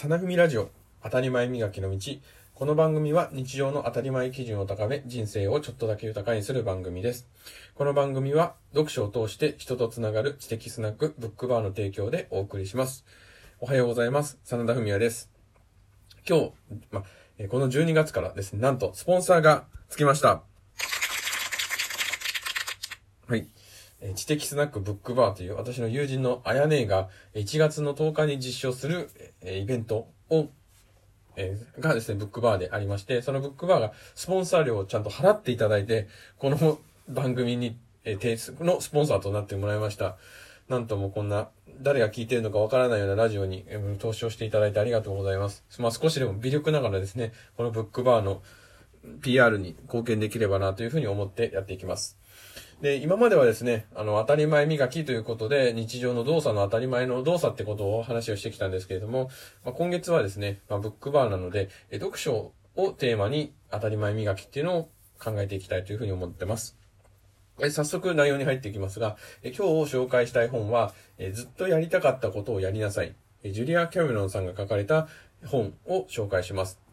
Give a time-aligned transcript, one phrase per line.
[0.00, 0.70] サナフミラジオ
[1.02, 1.98] 当たり前磨きの道。
[2.54, 7.28] この番組は日常の当たり前基準を高め人生をちょっとだけ豊かにする番組です。
[7.74, 13.04] この番組は読書を通して人とつながる知的スナックブックバーの提供でお送りします。
[13.58, 14.38] おはようございます。
[14.44, 15.32] 真田文也です。
[16.28, 16.52] 今日、
[16.92, 17.02] ま、
[17.48, 20.44] この12月からですねなんとスポンサーがつきました。
[23.26, 23.48] はい。
[24.00, 29.10] え知的スナックブックバーという私の友人のあやねえが1月の10日に実施する、
[29.42, 30.48] えイベントを、
[31.36, 40.16] え、がですね、ブックバーでありまして、そのブックバーがスポンサー料をちゃんと払っていただいて、この番組に、え、提出のスポンサーとなってもらいました。
[40.68, 41.48] なんともこんな、
[41.80, 45.64] 誰が聞いてるのかわからないようなラジオに、え、投資をしていただいてありがとうございます。
[45.78, 48.42] まあ、少しでも微力ながらですね、このブックバーの
[49.22, 52.17] PR に貢献できればなというふうに思ってやっていきます。
[52.80, 59.30] で、今まではですね、あの、当たり前磨きということで、日常の動作の当たり前の動作ってことを話をしてきたんですけれども、
[59.64, 66.78] まあ、今月はですね、まあ、ブックバーなので、読書をテーマに当たり前磨きっていうのを考えていきたいというふうに思ってます。
[67.70, 69.60] 早速内容に入っていきますが、今日
[69.94, 70.94] 紹介したい本は、
[71.32, 73.14] ずっとやりたかったことをやりなさい。
[73.44, 75.08] ジュリア・キャメロンさんが書かれた
[75.44, 76.87] 本を紹介します。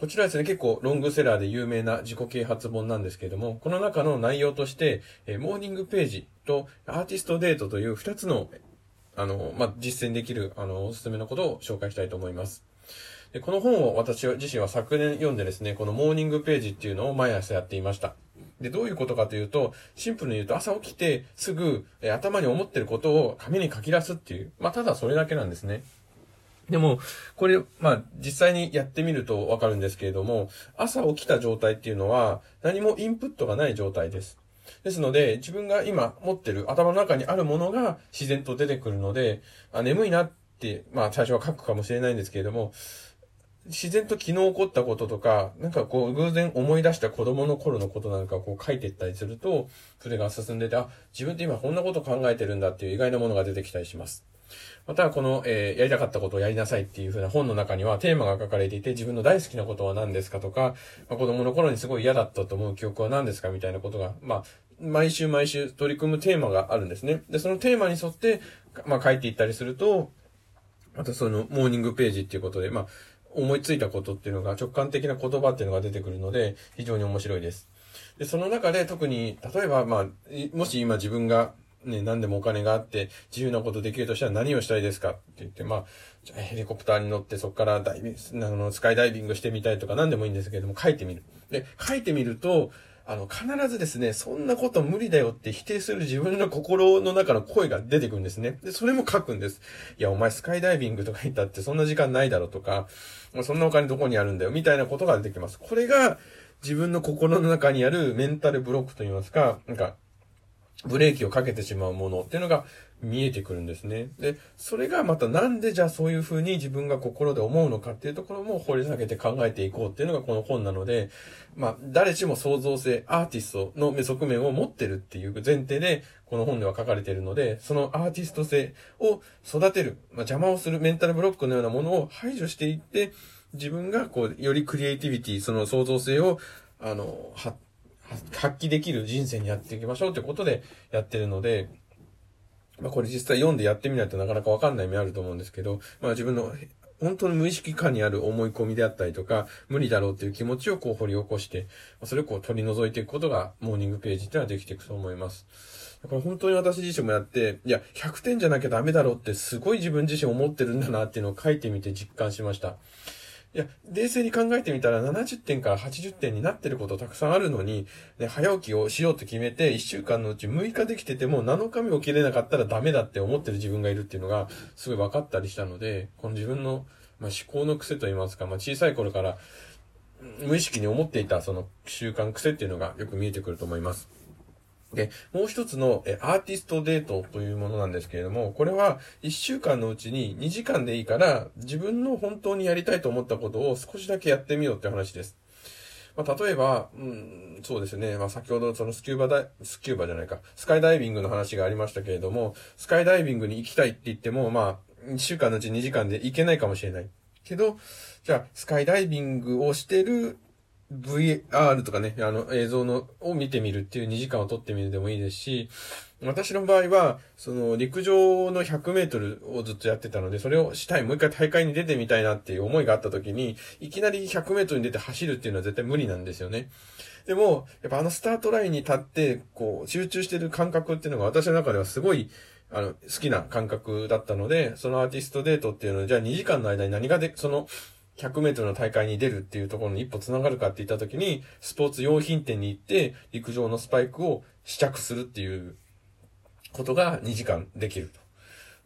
[0.00, 8.48] こちらですね、結構ロングセラーで有名な自己啓発本なんですけれども、この中の内容として、えモーニングページとアーティストデートという2つの、
[9.14, 12.64] あの、まあ、実践できる、あの、おすすめのことを紹介したいと思います。
[13.34, 18.14] でこの本を私自身は昨年読んでですね、このモーニングページっていうのを毎朝やっていました。
[18.58, 25.84] で、どういうことかというと、シンプルに言うと朝起きてすぐ、え頭に思ってることを紙に書き出すっていう、まあ、ただそれだけなんですね。
[26.70, 26.98] でも、
[27.36, 34.38] これ、まあ、実際にやってみるとわかるんですけれども、朝起きた状態っていうのは、何もインプットがない状態です。
[34.84, 42.72] ですので、自分が今持ってる頭の中にあるものが自然と出てくるので、あ眠いなって、まあ最初は書くかもしれないんですけれども、
[43.66, 49.68] 自然と昨日起こったこととか、なんかこう偶然思い出した子供の頃のことなんかこう書いていったりすると、
[50.00, 54.24] それが進んでて、あ、自分って今こんなこと考えてるんだっていう意外なものが出てきたりします。
[54.86, 60.74] またこの、えー、やりたかったことをやりなさいっていう風な本の中にはテーマが書かれていて、自分の大好きなことは何ですかとか、
[61.08, 64.44] まあ、子供の頃にすごい嫌だったと思う記憶は何ですかみたいなことが、まあ、
[64.80, 67.22] 毎週毎週取り組むテーマがあるんですね。
[67.28, 68.40] で、そのテーマに沿って、
[68.86, 70.10] まあ、書いていったりすると、
[70.96, 72.86] またそのモーニングページっていうことで、まあ、
[73.32, 77.68] 思いついたことっていうのが直感的な言葉っていうのが出てくるので、非常に面白いです。
[78.18, 80.06] で、その中で特に、例えば、まあ、
[80.52, 85.84] もし今自分がね、何でもお金があって自由なことできるとしたら何をしたいですかって言って、まあ、
[86.24, 91.22] じゃヘリコプターに乗ってそこからダイビング、あの、スカイダイビングしてみたいとか何でもいいんですけれども、書いてみる。
[91.50, 92.70] で、書いてみると、
[93.06, 98.58] あの、必ずですね、そんなこと無理だよって否定する自分の心の中の声が出てくるんですね。
[98.62, 99.60] で、それも書くんです。
[99.98, 102.86] いや、お前スカイダイビングとか言ったってそんな時間ないだろとか、
[103.42, 105.58] そんなお金どこにあるんだよみたいなことが出てきます。
[105.58, 106.18] これが
[106.62, 109.96] 自分の心の中にあるメンタルブロックといいますか、なんか、
[110.84, 112.64] ブレーキをかけてしまうものっていうのが
[113.02, 114.08] 見えてくるんですね。
[114.18, 121.10] で、それがまたなんでじゃあそういうふうに自分が心で思うのかっていうところも掘り下げて考えていこうっていうのがこの本なので、
[121.56, 133.12] まあ、誰しも創造性、アーティストの側面を持ってるっていう前提で、この本では書かれているので、そのアーティスト性を育てる、まあ、邪魔をするメンタルブロックのようなものを排除していって、
[133.52, 136.38] 自分がこう、よりクリエイティビティ、その創造性を、
[136.78, 137.58] あの、発
[138.36, 141.68] 発揮できる人生にやっていきましょうってことでやってるので、
[142.80, 146.52] まあこれ実際読んでやってみないとなかなかわかんない面あると思うんですけど、まあ自分の
[147.00, 151.66] 本当に無意識下にある思い込みであったりとか、無理だろうっていう気持ちをこう掘り起こして、
[152.04, 155.46] それをこう取り除いていくことがモーニングページっていうのはできていくと思います。
[156.08, 162.76] これ本当に私自身もやって、いや、100点じゃなきゃダメだろうってすごい自分自身思ってるんだなっていうのを書いてみて実感しました。
[163.52, 167.86] いや、冷静に考えてみたら70点から80点になってることたくさんあるのに、
[168.18, 176.86] ね、早起きをしようと決めて1週間のうち6日できてても7日目起きれなかったらダメだって思ってる自分がいるっていうのがすごい分かったりしたので、この自分の、
[177.18, 179.36] まあ、思考の癖といいますか、まあ、小さい頃から
[180.46, 184.19] 無意識に思っていたその習慣癖っていうのがよく見えてくると思います。
[184.92, 195.36] で、もう一つのえアーティストデートというものなんですけれども、これは一週間のうちに2時間でいいから自分の本当にやりたいと思ったことを少しだけやってみようって話です。
[196.16, 198.16] まあ、例えば、うん、そうですね。
[198.16, 207.08] まあ、先ほどそのスキューバダイ、スキューバじゃないか、スカイダイビングの話がありましたけれども、スカイダイビングに行きたいって言っても、まあ、1週間のうち2時間で行けないかもしれない。
[207.44, 207.78] けど、
[208.24, 210.36] じゃあ、スカイダイビングをしてる
[210.92, 215.68] VR とかね、あの映像のを見てみるっていう2時間を撮ってみるでもいいですし、
[216.22, 226.68] 私の場合は、その陸上の100メートルをずっとやってたので、それをしたい、もう一回大会に出てみたいなっていう思いがあった時に、いきなり100メートルに出て走るっていうのは絶対無理なんですよね。
[227.26, 232.28] でも、やっぱあのスタートラインに立って、こう、集中してる感覚っていうのが私の中ではすごい、
[232.72, 237.66] あの、好きな感覚だったので、そのアーティストデートっていうのを、じゃあ2時間の間に何がで、その、
[238.20, 245.76] 100メートルの大会に出るっていうところに一歩繋がるかって言った時に、スポーツ用品店に行って、陸上のスパイクを試着するっていう
[246.72, 248.20] ことが2時間できると。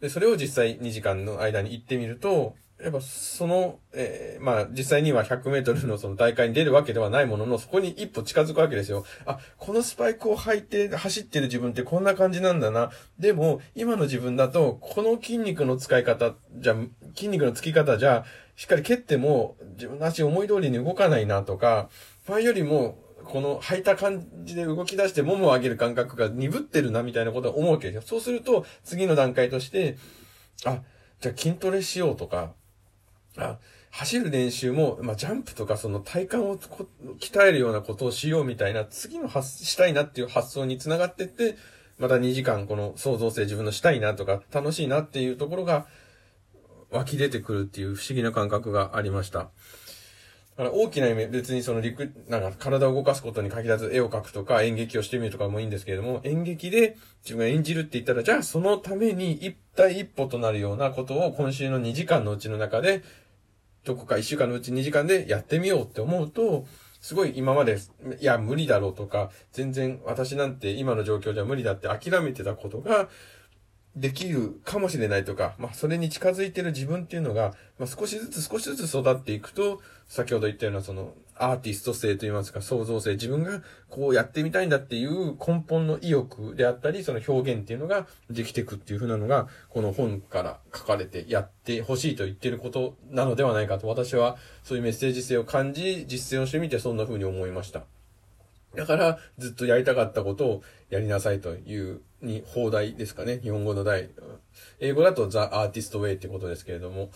[0.01, 9.05] で、それを実際2時間の間に行ってみると、やっぱその、えー、まあ実際には100メートルのその大会に出るわけではないものの、そこに一歩近づくわけですよ。
[9.25, 12.91] あ、このスパイクを履いて走ってる自分ってこんな感じなんだな。
[13.17, 16.75] でも、今の自分だと、この筋肉の使い方じゃ、
[17.15, 21.89] 筋肉のつき方じゃ、しっかり蹴っても自分の足思い通りに動かないなとか、
[22.27, 28.01] 前よりもこの履いた感じで動き出してももを上げる感覚が鈍ってるなみたいなことは思うわけですよ。
[28.01, 29.97] そうすると、次の段階として、
[30.65, 30.81] あ、
[31.19, 32.53] じゃあ筋トレしようとか、
[33.37, 33.57] あ
[33.91, 41.55] 走る練習も、まあ、ジャンプとかその体幹を鍛えるようなことをしようみたいな、次の発、したいなっていう発想につながってって、
[41.97, 45.87] また2時間この創造性自分のしたいなとか、楽しいなっていうところが
[46.95, 49.49] 湧き出てくるっていう不思議な感覚がありました。
[50.57, 63.03] だから大きな夢、別にその陸、なんか体を動かすことに限らず絵を描くとか演劇をしてみるとかもいいんですけれども、演劇で自分が演じるって言ったら、じゃあそのために一体一歩となるようなことを今週の2時間のうちの中で
[63.83, 66.65] どこか一週間のうち2時間でやってみようって思うと、
[67.01, 67.77] すごい今まで、
[68.19, 73.09] いや、無理だろうとか、全然私なんて今の状況じゃ無理だって諦めてたことが、
[73.95, 97.83] できるかもしれないとか、まあ、それに近づいてる自分っていうのが、まあ、少しずつ少しずつ育っていくと、先ほど言ったようなその、アーティスト性といいますか、創造性、自分がこうやってみたいんだっていう根本の意欲であったり、その表現っていうのができていくっていう風なのが、この本から書かれてやってほしいと言ってることなのではないかと、私はそういうメッセージ性を感じ、実践をしてみてそんな風に思いました。
[98.75, 103.39] だから、ずっとやりたかったことをやりなさいというに、放題ですかね。
[103.41, 104.09] 日本語の題。
[104.79, 107.09] 英語だと The Artist Way ってことですけれども、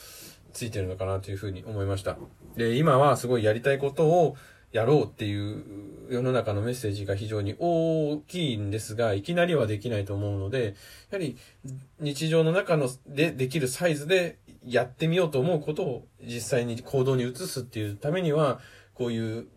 [0.53, 2.17] ついてるのかなというふうに思いました。
[2.55, 4.35] で、今はすごいやりたいことを
[4.71, 5.63] やろうっていう
[6.09, 10.75] 世の中のメッセージが非常に大きいんですが、いきなりはできないと思うので、
[11.11, 11.37] やはり
[11.99, 18.59] 日常の中のでできるサイズでやってみようと思うことを実際に行動に移すっていうためには、
[18.93, 19.47] こういう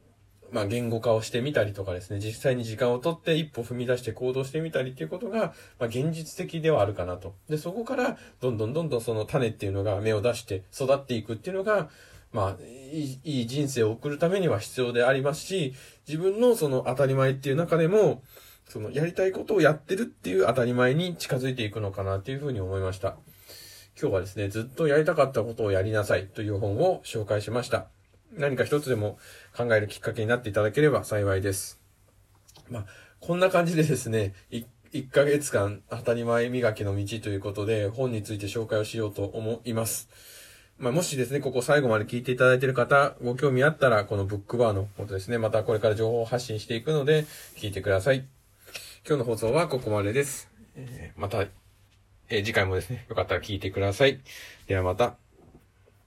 [0.53, 7.35] まあ、言語化をしてみたりとかですね、実際に時間をとって一歩踏み出して行動してみたりっていうことが、まあ、現実的ではあるかなと。
[7.49, 11.89] で、そこから、どんどんどんどんその種っていうのが芽を出して育っていくっていうのが、
[12.33, 15.75] まあ、いい人生を送るためには必要でありますし、
[16.07, 18.23] 自分のその当たり前っていう中でも、
[18.69, 23.17] そのやりたいことをやってるっていう当たり前に近づいていくのかなっていうふうに思いました。
[24.01, 27.89] 今日はですね、ずっとやりたかったことをやりなさいという本を紹介しました。
[28.37, 29.19] 何か一つでも
[29.57, 31.81] 考えるきっかけになっていただければ幸いです。
[32.71, 32.87] まあ、
[33.21, 40.09] こんな感じでですね、1ヶ月間当たり前磨きの道ということで本について紹介をしようと思います。
[40.79, 47.25] まあ、もしですね、ここ最後まで聞いていただいている方、ご興味あったら、このブックバーのことですね、またこれから情報を発信していくので、
[47.57, 48.25] 聞いてください。
[49.07, 50.51] 今日の放送はここまでです。
[50.75, 51.43] えー、また、
[52.29, 54.21] えー、次回もですね、よかったら聞いてください。
[54.67, 55.17] ではまた。